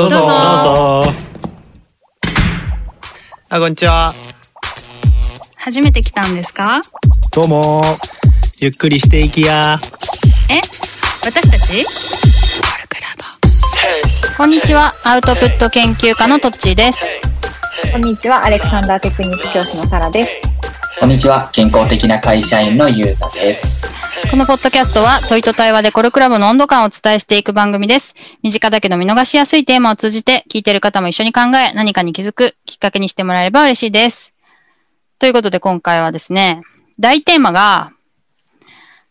[0.00, 0.16] どうぞ。
[0.16, 1.12] どうぞどうぞ。
[3.50, 4.14] あ、こんにちは。
[5.56, 6.80] 初めて来たんですか？
[7.34, 7.82] どうも。
[8.60, 9.78] ゆっくりしていきや。
[10.48, 10.62] え？
[11.22, 11.84] 私たち？
[14.38, 17.02] こんにちは、アウトプット研究家のトッチーです。
[17.92, 20.30] こんにちは、アレクサンダーテクニック教師のサラです。
[20.98, 21.50] こんにちは。
[21.52, 23.86] 健康的な会社員のゆうたです。
[24.30, 28.14] このポッドキャストは問いと対話でコルクラボの温度感をお伝えしていく番組です。
[28.44, 34.32] 身近だけど見逃しやすいテーマを通じて聞いている方も一緒に考え何かに気づくきっかけにしてもらえれば嬉しいです。
[35.18, 36.62] ということで今回はですね、
[37.00, 37.90] 大テーマが、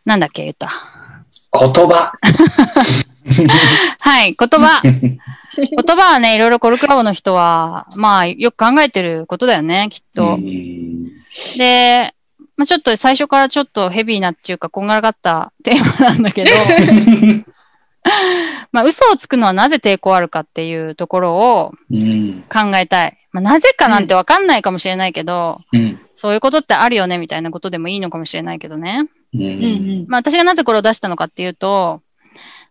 [0.05, 0.69] なんだっけ言った。
[1.51, 2.13] 言葉。
[3.99, 4.81] はい、言葉。
[4.81, 10.35] 言葉はね、いろいろコルクラボの人は、まあよく考えてることだよね、きっと。
[10.35, 10.79] うん
[11.57, 12.13] で、
[12.59, 16.51] まあ、ちょっと最初からちょっとヘビーなっていうか、こんがらがったテーマなんだけど、
[18.73, 22.43] まあ、嘘をつくのはなぜ抵抗あるかっていうところをうん。
[22.49, 23.17] 考えたい。
[23.31, 26.01] まあ、なぜかなんてわかんないかもしれないけど、うん。
[26.13, 29.05] そういうことってあるよねみたいなことでもいいのかもしれないけどね。
[29.33, 29.37] う。
[29.37, 32.01] うんんまあ、私がなぜこれを出したのかっていうと、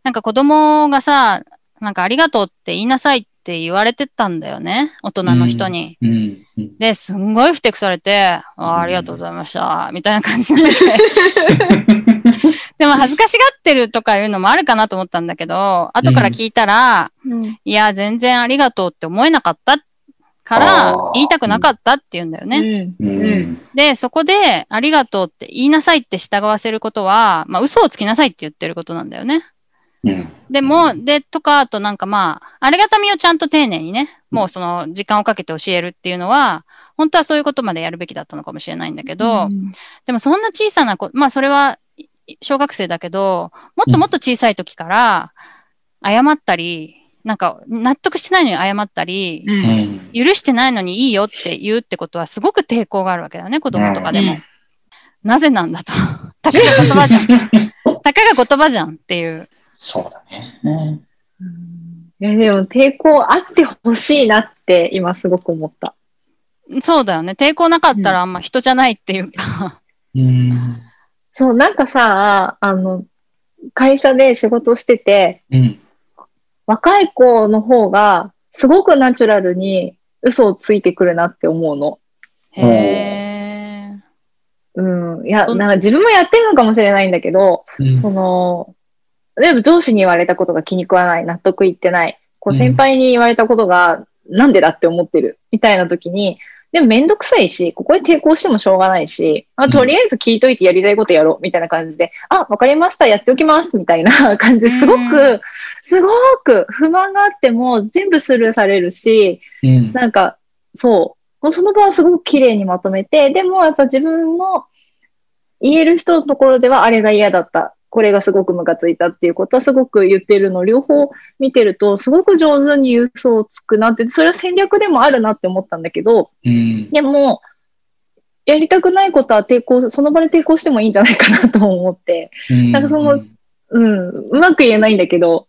[0.03, 1.43] なんか子供がさ、
[1.81, 4.93] なんかありがとうって言いなさいって言われてたんだよね。
[5.03, 5.97] 大人の人に。
[6.03, 6.39] うん。
[6.59, 6.77] うん。
[6.79, 10.91] で、すんごいふてくされて、ああありがとうございました、みたいな感じなんだけど。
[12.77, 17.59] でも恥ずかしがってるとかいうのもあるかなと思ったんだけど、後から聞いたら、うん。
[17.65, 19.79] いや、全然ありがとうって思えなかった
[20.45, 22.59] から言いたくなかったって言うんだよね。
[23.01, 23.07] うん。
[23.07, 23.41] ううん。
[23.53, 23.61] ん。
[23.75, 29.43] で、そこで、ありがとうって言いなさいって従わせることは、まあ、嘘をつきなさいって言ってることなんだよね。
[30.13, 30.33] うん。
[30.51, 36.65] でも、で、とか、あとなんかまあ、ありがたみをちゃんと丁寧にね、もうその時間をかけて教えるっていうのは、
[36.97, 39.49] 本当はそういうことまでやるべきだったのかもしれないんだけど、
[40.05, 41.79] でもそんな小さなこまあそれは
[42.27, 45.33] い小学生だけど、もっともっと小さい時から、
[46.05, 49.53] 謝ったり、なんか納得してないのに謝ったり、う。
[49.53, 49.99] うんん。
[50.13, 54.33] 許してないのにいいよって言うってことはすごく抵抗があるわけだよね、子供とかでも。
[54.33, 54.43] うん
[55.25, 55.93] なぜなんだと。
[56.41, 57.27] たかが言葉じゃん。
[57.27, 59.49] たかが言葉じゃんっていう。
[59.81, 60.61] そうだね。
[60.65, 61.05] うん
[62.21, 65.95] いや、でも抵抗あってほしいなって今すごく思った。
[66.81, 67.33] そうだよね。
[67.33, 69.81] 抵抗なかったらあんま人じゃないっていうか。
[70.17, 70.83] うん。
[71.33, 73.05] そう、なんかさ、あの、
[73.73, 75.81] 会社で仕事してて、うん。
[76.67, 82.01] 若い子の方がすごくナチュラルに嘘をついてくるなって思うの。
[82.51, 83.95] へえ。
[84.75, 85.27] うん。
[85.27, 88.75] いや、なんか自分もやってるのかもしれないんだけど、うんその、
[89.41, 92.57] 例えば上司に言われたことが気に食わない、納得いってない、こううん。
[92.57, 96.39] 先輩に言われたことがなんでだって思ってる、みたいな時に、
[96.71, 105.11] でもめんどくさいし、ここで抵抗してもしょうがないし、あとりあえず聞いといてやりたいことやろう、みたいな感じで、あ、わかりました、やっておきます、みたいな 感じですごうん。
[105.11, 105.41] く、
[105.83, 106.09] すご
[106.45, 109.93] く不満があっても全部スルーされるし、うん。
[109.93, 110.37] なんか、
[110.75, 111.19] そう
[111.51, 114.65] その場はすごく綺麗にまとめて、でもやっぱ自分の
[115.61, 117.75] 言える人のところではあれが嫌だった。
[117.99, 121.11] これがすごくムカついたっていうことはすごく言ってるのを両方
[121.41, 126.91] 見てると、すごく上手に嘘をつくなって、それは戦略でもあるなって思ったんだけど、うん。
[126.91, 127.43] でも、
[128.47, 133.21] やりたくないことは抵抗、その場で抵抗してもいいんじゃないかなと思って、なんかその
[133.71, 135.49] うん、うまく言えないんだけど、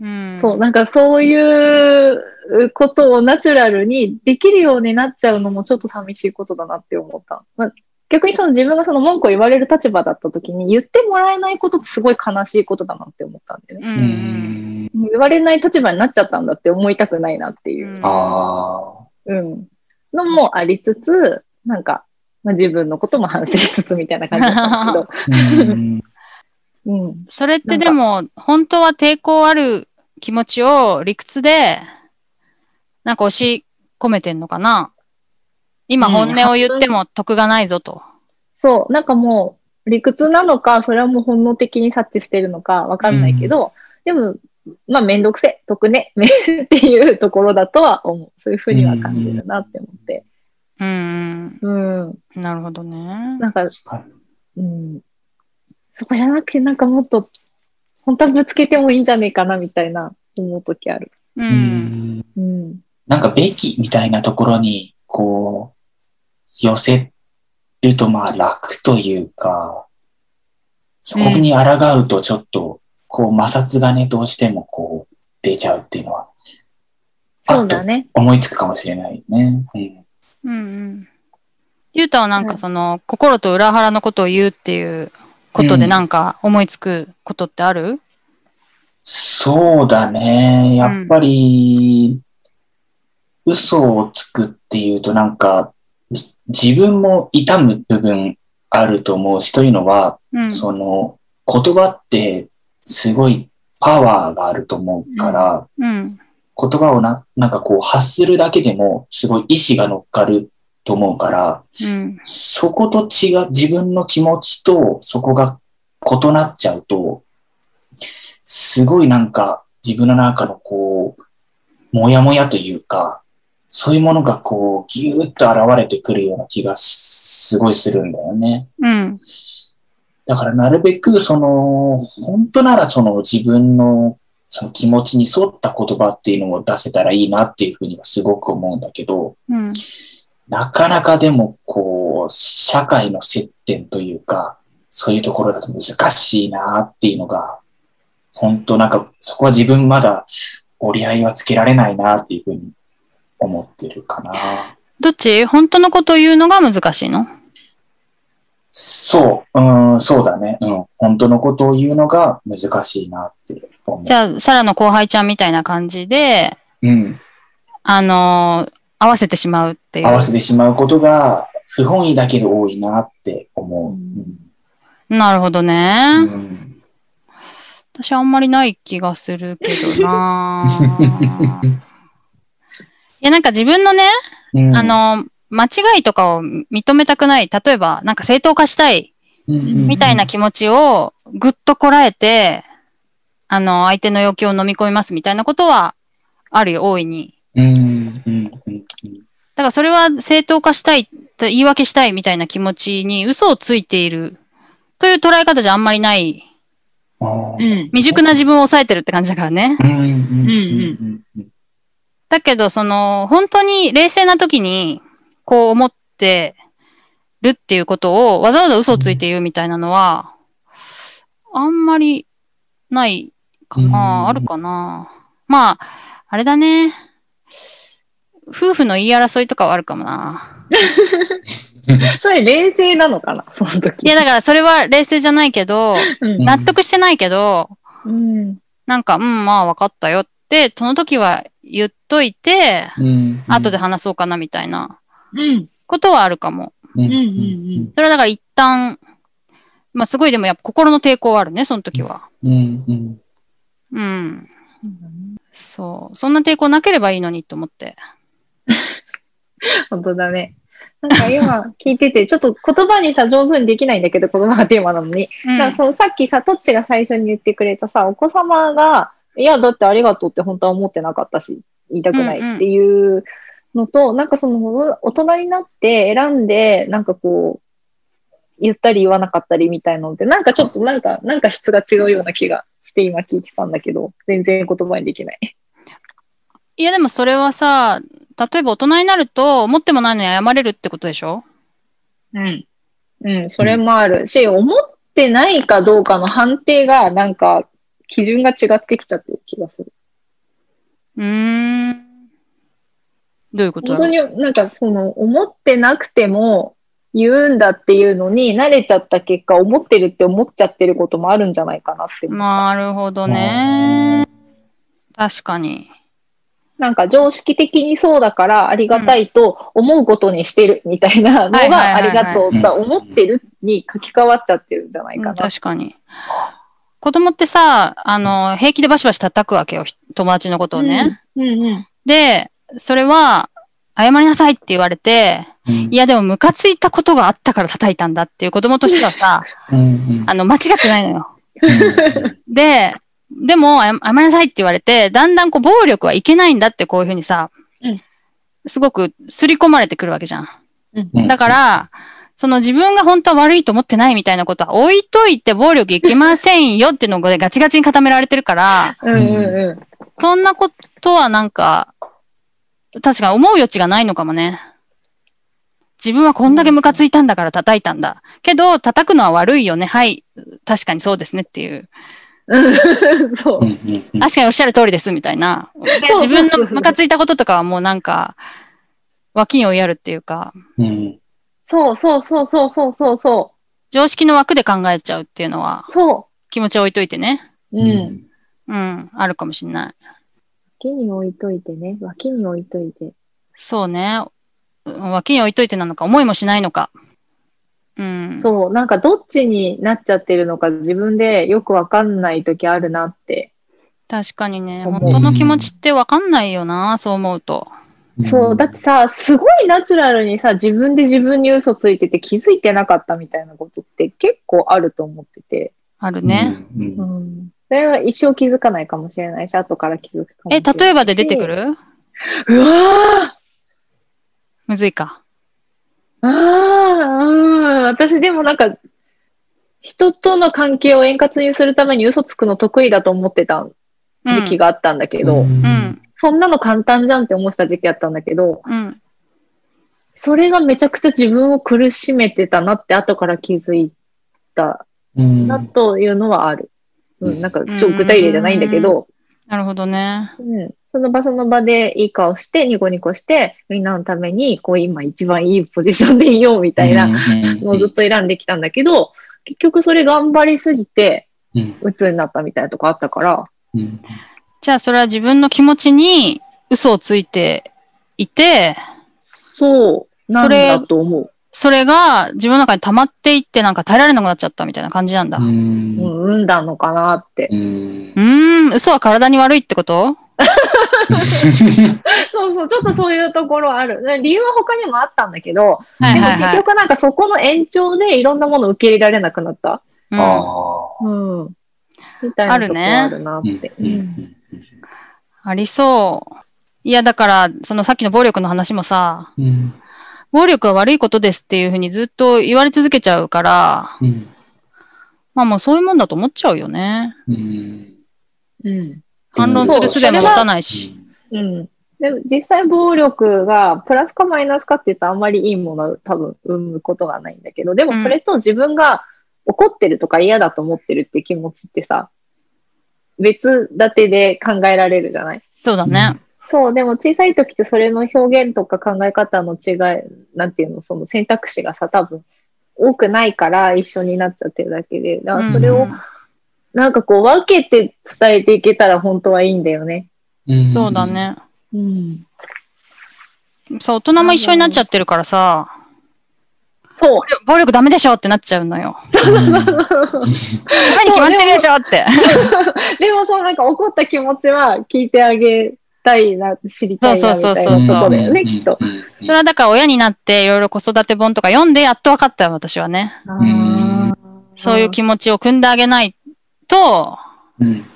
[0.00, 0.38] うん。
[0.40, 7.44] そう、なんかそういうことをナチュラルにできるようになっちゃうのもちょっと寂しいことだなって思った。
[7.58, 7.72] まあ、
[8.10, 13.80] 逆にその自分がその文句を言われる立場だった時に言ってもらえないことってすごい悲しいことだなって思ったんでね。
[13.82, 15.06] うんう。
[15.06, 15.10] ん。
[15.10, 19.06] 言われない立場になっちゃったんだって思いたくないなっていうう、んああ。
[19.26, 19.68] うん、
[20.12, 22.04] のもありつつ、なんか、
[22.42, 26.00] まあ、自分のことも反省しつつみたいな感じだったんだうん。
[26.00, 26.02] け
[26.86, 27.24] ど、うん。
[27.28, 29.88] それってでも、本当は抵抗ある
[30.20, 31.78] 気持ちを理屈で、
[33.04, 33.64] なんか押し
[34.00, 34.90] 込めてんのかな？
[35.90, 38.00] 今うん本音を言っても得がないぞと。
[38.56, 43.72] そう、なんかもう理屈なのか、それはもう本能的に察知してるのかわかんないけど、
[44.04, 44.36] でも、
[44.86, 48.32] まあめんどくせ、得ね、 めっていうところだとは思う。
[48.38, 50.24] そういうふうには感じるなって思って。
[50.78, 51.58] うん。
[51.60, 52.18] うん。
[52.40, 53.38] なるほどね。
[53.40, 53.68] なんか、
[54.56, 55.00] うん。
[55.94, 57.28] そこじゃなくて、なんかもっと、
[58.02, 61.10] 本当はぶつけてもいいんじゃねえかな、みたいな思うときある。
[61.36, 61.42] う。
[61.42, 62.24] うんん。
[62.36, 62.80] うん。
[63.08, 65.79] なんか、べきみたいなところに、こう、
[66.52, 67.12] 寄せ
[67.82, 69.86] ると、まあ、楽というか、
[71.00, 76.28] そこに抗うと、ちょっと、こう、摩擦がね、どうしても、こう、出ちゃうっていうのは、
[77.44, 78.06] そうだね。
[78.14, 79.64] 思いつくかもしれないね。
[79.74, 80.04] うん。
[80.44, 81.08] うんうん。
[81.92, 85.10] ゆうたはなんかその、心と裏腹のことを言うっていう
[85.52, 88.00] ことでうんなんか思いつくことってある？
[89.02, 90.76] そうだね。
[90.76, 92.20] やっぱり、
[93.46, 95.79] 嘘をつくっていうとなんか、じ
[96.10, 98.36] 自分も痛む部分
[98.70, 100.52] あると思うし、というのは、うん。
[100.52, 102.48] その言葉って
[102.82, 103.48] すごい
[103.78, 106.18] パワーがあると思うから、うん。
[106.60, 110.50] 言葉をななんかこう発するだけでもすごい意志が乗っかる
[110.84, 112.18] と思うから、うん。
[112.24, 115.58] そこと違う、自分の気持ちとそこが
[116.06, 117.22] 異なっちゃうと、
[118.44, 123.22] すごいなんか自分の中のこう、もやもやというか、
[123.70, 128.68] そういうものがこう、ぎゅーっと現れてくるような気がすごいするんだよね。
[128.80, 129.18] うん。
[130.26, 134.18] だからなるべくその、本当ならその自分の
[134.48, 139.72] その気持ちに沿った言葉っていうのを出せたらいいなっていうふうにはすごく思うんだけど、うん。
[140.48, 144.58] なかなかでもこう、社会の接点というか、
[144.90, 147.60] そういうところだと難しいなっていうのが、
[148.34, 150.26] 本当なんかそこは自分まだ
[150.80, 152.72] 折り合いはつけられないなっていうふうに
[153.40, 154.76] 思ってるかな。
[155.00, 155.44] どっち？
[155.46, 157.26] 本当のことを言うのが難しいの？
[158.70, 160.58] そう、うん、そうだね。
[160.60, 160.84] うん。
[160.98, 164.04] 本当のことを言うのが難しいなって思う。
[164.04, 167.20] じゃあ、サラの後輩ちゃんみたいな感じで、うん。
[167.82, 168.72] あのー
[169.02, 170.06] 合わせてしまうっていう。
[170.06, 173.96] 合わせてしまうことが不本意だけど多いなって思
[175.10, 175.14] う。
[175.14, 176.18] なるほどうね。
[176.18, 176.24] ん。
[176.24, 176.66] うん
[177.92, 180.64] 私あんまりない気がするけどな
[181.62, 181.68] い
[183.20, 184.04] や、なんか自分のね、
[184.54, 187.48] うんあ、の、間違いとかを認めたくない。
[187.48, 189.14] 例えば、なんか正当化したい
[189.46, 192.64] みたいな気持ちをぐっとこらえて、
[193.48, 195.94] あの、相手の要求を飲み込みますみたいなことは
[196.50, 197.34] あるよ、大いに。
[197.56, 198.22] うん。
[198.24, 198.44] うん。
[198.44, 198.50] だ
[199.56, 201.08] からそれは正当化したい、
[201.38, 204.38] 言い訳したいみたいな気持ちに嘘をついている
[204.98, 206.44] という捉え方じゃあんまりない。
[207.20, 207.86] あうーん。
[207.86, 209.76] 未熟な自分を抑えてるって感じだからね。
[209.80, 209.90] うん。
[209.90, 209.98] うん。
[209.98, 211.24] うん。
[211.36, 211.49] うん。
[212.30, 215.02] だけど、その、本当に冷静な時に、
[215.44, 216.54] こう思って
[217.42, 220.36] るっていうことを、わざわざ嘘をついて言うみたいなのは、
[221.52, 222.26] あんまり
[222.88, 223.32] ない
[223.68, 225.10] かうんな、あるかな。
[225.48, 225.78] まあ、
[226.28, 226.94] あれだね。
[228.46, 230.40] 夫婦の言い争いとかはあるかもな。
[232.20, 233.44] それ冷静なのかな？
[233.52, 234.04] その時。
[234.04, 237.70] いや、だからそれは冷静じゃないけど、うん納得してないけど、
[238.04, 238.58] うん。
[238.86, 240.30] なんか、うん、まあ分かったよって、
[240.76, 243.44] その時は言っといて、うん。
[243.48, 244.98] 後で話そうかなみたいな
[245.32, 245.68] うん。
[245.86, 246.72] ことはあるかも。
[246.96, 247.04] うん。
[247.04, 248.98] うんうんそれはだから一旦、
[249.92, 252.28] まあすごいでもやっぱ心の抵抗はあるね、その時は。
[252.42, 252.84] うん。
[252.86, 253.20] うん。
[253.92, 254.48] うん。
[255.52, 256.16] そう。
[256.16, 257.96] そんな抵抗なければいいのにと思って。
[259.90, 260.54] 本当だね。
[261.00, 265.30] なんか今聞いてて、ちょっと言葉にさ、上手にできないんだけど、言葉がテーマなのに。
[265.46, 273.24] うんだからそのさっきさ、トッチが最初に言ってくれたさ、お子様が、いや、だってありがとうって本当は思ってなかったし、言いたくないっていう
[273.74, 277.66] のと、なんかその大人になって選んで、なんかこう、
[278.60, 285.38] 言ったり言わなかったりみたいなのって、なんかちょっとなんか、なんか質が違うような気がして今聞いてたんだけど、全然言葉にできない。
[286.76, 288.00] いやでもそれはさ、
[288.38, 291.44] 例えば大人になると思ってもないのに謝れるってことでしょ？
[292.34, 292.66] うん。
[293.22, 294.78] うん、それもあるし、思っ
[295.14, 297.68] てないかどうかの判定が、なんか、
[298.10, 299.92] 基準が違ってきちゃってる気がする。
[301.16, 302.10] うーん。
[303.52, 306.76] どういうこと本当になんかその思ってなくても
[307.14, 312.28] 言うんだっていうのに慣れちゃった結果思ってるって思っちゃってることもあるんじゃないかなって。
[312.28, 314.28] なるほどね。
[315.16, 315.90] 確かに。
[316.78, 325.34] なんか常識的にそうだからありがたいと思うことにしてるみたいなのがありがとうと思ってるに書き換わっちゃってるんじゃないかうんな。
[325.34, 325.94] 確かに。
[327.00, 329.84] 子供ってさ、あの、平気でバシバシ叩くわけよ。
[330.14, 331.20] 友達のことをね。
[331.36, 333.50] うんうんで、それは、
[333.96, 335.46] 謝りなさいって言われて、
[335.90, 340.24] いやでもムカついたことがあったから叩いたんだっていう子供としてはさ、うん。
[340.26, 341.28] あの、間違ってないのよ。
[341.62, 342.38] うん。
[342.48, 342.94] で、
[343.30, 347.50] でも、謝謝りなさいって言われて、だんだんこう、暴力はいけないんだってこういうふうにさ、
[347.82, 348.00] うん
[348.66, 350.48] すごく刷り込まれてくるわけじゃん。
[350.94, 351.90] うんだから、
[352.40, 359.86] その自分が本当は悪いと思ってないみたいなことは置いといて暴力いけませんよっていうのがガチガチに固められてるから、うんうんうん
[360.18, 360.70] そんなこ
[361.00, 361.94] とはなんか、
[363.02, 364.60] 確かに思う余地がないのかもね。
[366.02, 368.22] 自分はこんだけムカついたんだから叩いたんだ。
[368.42, 369.86] けど、叩くのは悪いよね。
[369.86, 370.24] はい。
[370.66, 371.88] 確かにそうですねっていう。
[372.48, 372.76] うん。
[373.36, 373.60] そう。
[373.60, 375.70] 確かにおっしゃる通りですみたいな。
[376.20, 378.36] 自分のムカついたこととかはもうなんか、
[379.32, 381.19] 脇に追いやるっていうか、うん。
[381.70, 383.52] そうそうそうそうそうそうそ
[383.92, 385.92] 常識の枠で考えちゃうっていうのはう。
[385.92, 387.52] そ気持ちを置いといてね。
[387.72, 387.80] う。
[387.80, 388.26] うん。
[388.66, 389.94] うん、あるかもしんない。
[390.80, 391.96] 脇に置いといてね。
[392.00, 393.12] 脇に置いといて。
[393.54, 394.18] そうね。
[394.84, 396.90] うん脇に置いといてなのか、思いもしないのか。
[397.96, 398.38] うん。
[398.40, 403.52] そう、なんかどっちになっちゃってるのか自分でよくわかんない時あるなって。
[404.08, 407.68] 確かにね、本当の気持ちってわかんないよな、そう思うと。
[408.24, 415.72] そう、だってさ、すごいナチュラルにさ、自分で自分に嘘ついてて気づいてなかったみたいなことって結構あると思ってて。
[415.98, 416.64] あるね。
[416.76, 417.50] うん。
[417.68, 420.74] それは一生気づかないかもしれないし、後から気づくかもしれえ、ない。
[420.78, 421.76] 例えばで出てくる？
[422.48, 423.38] うわ
[424.66, 425.22] むずいか。
[426.22, 427.82] ーああ、うん。
[427.84, 428.76] 私でもなんか、
[429.80, 436.02] 人との関係を円滑にするために嘘つくの得意だと思ってたうん時期があったんだけど、うんうん。
[436.20, 439.00] そんなの簡単じゃんって思ってた時期あったんだけど、うん。
[440.12, 443.90] それがめちゃくちゃ自分を苦しめてたなって後から気づい
[444.54, 444.84] た
[445.16, 445.46] うん。
[445.46, 446.70] なというのはある。
[447.20, 447.38] ううん。
[447.38, 449.08] ん、なんか超具体例じゃないんだけど、
[449.48, 450.30] なるほどね。
[450.38, 459.12] うん、その場その場でいい顔して、ニコニコして、みんなのために、こう今一番いいポジションでいようみたいなのをずっと選んできたんだけど、
[459.44, 461.76] 結局それ頑張りすぎて、うん。
[461.80, 464.00] 鬱になったみたいなとこあったから、うん
[464.60, 467.72] じゃあそれは自分の気持ちに嘘をついて
[468.18, 468.76] いて、
[469.54, 471.30] そう、なんそれだと思う。
[471.52, 475.38] それが自分の中に溜まっていってなんか耐えられなくなっちゃったみたいな感じなんだ。
[475.38, 477.48] ううんうんだのかなって。
[477.50, 480.16] うんーん、嘘は体に悪いってこと？
[482.32, 484.02] そうそう、ちょっとそういうところある。
[484.02, 486.26] ね理由は他にもあったんだけど、はいでも。
[486.26, 489.82] 結局なんかそこの延長でいろんなものを受け入れられなくなった。
[490.10, 490.44] うん、あ
[491.02, 491.14] う
[491.44, 491.48] ん。
[492.22, 493.72] みたいなとこあるなっーて。
[493.78, 494.36] うんうんうん
[495.42, 496.36] ありそう。
[496.84, 499.74] いや、だから、そのさっきの暴力の話もさ、うん
[500.32, 504.28] 暴力は悪いことですっていうふうにずっと言われ続けちゃうから、うん
[505.34, 507.16] まあもうそういうもんだと思っちゃうよね。
[507.28, 507.94] うん
[508.64, 509.02] うん。
[509.30, 510.94] 反論する術も持たないし。
[511.30, 511.68] うん。
[511.98, 519.04] でも実際暴力がプラスかマイナスかって言ったらあんまりいいものを多分生むことがないんだけど、でもそれと自分が
[519.46, 522.10] 怒ってるとか嫌だと思ってるって気持ちってさ、
[523.20, 525.42] 別立てで考えられるじゃない？
[525.62, 526.18] そうだね。
[526.46, 529.76] そう、でも小さい時ってそれの表現とか考え方の違い、
[530.34, 532.24] なんていうの、その選択肢がさ、多分
[532.74, 536.00] 多くないから一緒になっちゃってるだけで、だからそれをうん
[536.72, 540.06] なんかこう分けて伝えていけたら本当はいいんだよね。
[540.46, 541.36] うんそうだね。
[541.74, 542.26] うん。
[543.80, 545.68] そう、大人も一緒になっちゃってるからさ、
[546.94, 547.20] そう。
[547.46, 548.96] 暴力ダメでしょってなっちゃうのよ。
[549.26, 549.66] うんダメに
[551.06, 552.04] 決まってるでしょって。
[552.98, 558.78] でも そうなんか怒った気持ちは聞いてあげたいな、知りたいなみたいなそうそうとそうそうこだよね、きっと。。
[559.22, 563.12] それはだから親になっていろいろ子育て本とか読んでやっと分かったよ、私はね。
[564.56, 566.14] そういう気持ちを汲んであげない
[566.68, 567.18] と、
[567.60, 567.86] うん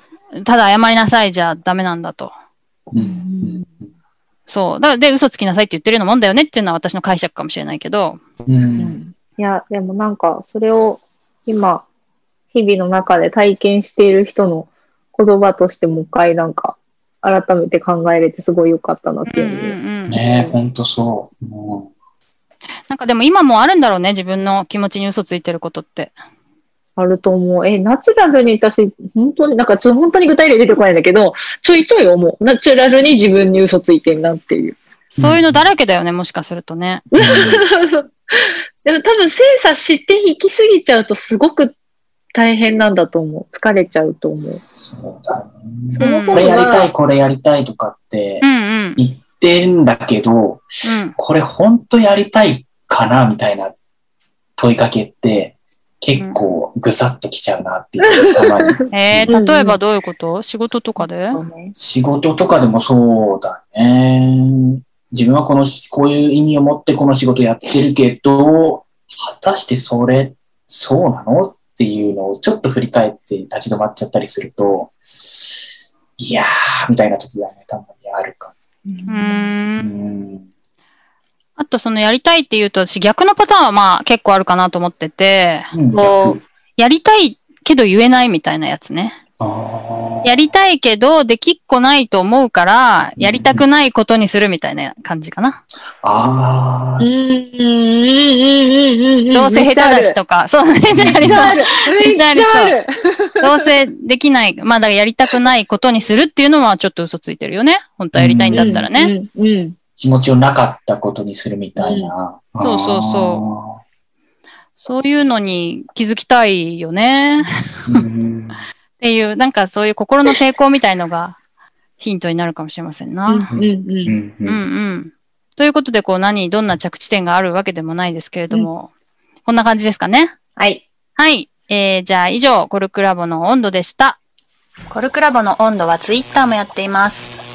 [0.45, 2.33] ただ謝りなさいじゃダメなんだと。
[2.93, 3.65] うんうん
[4.47, 4.81] そう。
[4.81, 8.19] だからで、嘘つきなさいって言ってるようなもんだよねっていうのは私の解釈かもしれないけど。
[8.47, 11.01] ううんんいや、でもなんか、それを
[11.47, 11.85] 今、
[12.53, 14.69] 日々の中で体験している人の
[15.19, 16.77] 言葉としてもう一回なんか、
[17.21, 20.09] 改めて考えれてすごい良かったなってうんうんいうう。
[20.09, 20.11] ん。
[20.11, 21.45] ねえ、ほんとそう。
[21.47, 21.93] も
[22.89, 26.13] なんかでも今もあるんだろうね、自分の気持ちに嘘ついてることって。
[26.97, 27.67] あると思う。
[27.67, 31.33] え、ナチュラルに私、本当に、なんかちょ、本当に具体例出てこないんだけど、
[31.63, 32.45] ちょいちょい思う。
[32.45, 34.77] ナチュラルに自分に嘘ついてんなっていう。
[35.11, 37.03] そういうのだらけだよね、もしかするとね。
[37.11, 37.19] う
[38.85, 41.75] でも多分精査していきすぎちゃうとすごく
[42.33, 43.55] 大変なんだと思う。
[43.55, 44.41] 疲れちゃうと思う。
[44.41, 45.47] そうだ
[45.99, 46.27] ね。
[46.27, 48.55] これやりたがい、これやりたいとかってうんう
[48.91, 48.95] ん。
[48.97, 49.11] 言っ
[49.41, 51.15] てんだけど、うん。
[51.17, 53.73] これ本当やりたいかなみたいな
[54.57, 55.54] 問いかけって
[56.07, 58.75] 結構ぐさっときちゃうなっていう、たまに。
[58.93, 60.43] えー、例えばどういうこと？
[60.43, 61.31] 仕事とかで？
[61.73, 64.83] 仕事とかでもそうだね。
[65.13, 68.85] 自分はこの、こういう意味を持ってこの仕事やってるけど、
[69.31, 70.35] 果たしてそれ、
[70.67, 71.47] そうなの？
[71.47, 74.91] っていうのをちょっと振り返って立ち止まっちゃったりすると、
[76.19, 78.53] いやー、みたいな時がね、たまにあるか。
[78.87, 80.44] うん。
[81.57, 86.43] あとそのやりたいっていうと、私逆のパターンはまあ結構あるかなと思ってて、うんこう逆。
[86.77, 89.13] やりたいけど言えないみたいなやつね。
[90.25, 95.65] やりたいけどできっこないと思うから、やりたくないことにするみたいな感じかな。
[96.03, 97.05] あー。
[97.05, 99.35] うんうんうんうんうん。
[99.35, 101.35] どうせ下手だしとか、そう、めっちゃありそう。
[101.35, 101.65] めっちゃある。
[102.07, 102.87] めっちゃある。
[103.43, 107.81] どうせできない、まあだからやりたくないことにするっていうのはちょっと嘘ついてるよね。
[107.99, 109.27] 本当はやりたいんだったらね。
[109.37, 109.77] うん。
[110.05, 110.11] うん。
[110.11, 112.41] 気持ちをなかったことにするみたいな。
[112.55, 113.85] うんそうそうそう
[114.77, 117.43] そういうのに気づきたいよね。
[117.89, 117.93] う。
[117.93, 118.49] うん。
[118.53, 121.39] っ っていう、なんかそういう心の抵抗みたいのが
[121.97, 123.29] ヒントになるかもしれませんな。
[123.29, 123.71] うんうんうん。
[123.71, 125.13] うんうんうんうん。
[125.57, 128.91] ということで、こう何、どんな着地点があるわけでもないですけれども、
[129.47, 130.35] こんな感じですかね。
[130.55, 130.91] はい。
[131.15, 131.49] はい。
[131.69, 134.19] えー、じゃあ以上、コルクラボの温度でした。
[134.89, 137.44] コルクラボの温度はツイッターもやっています。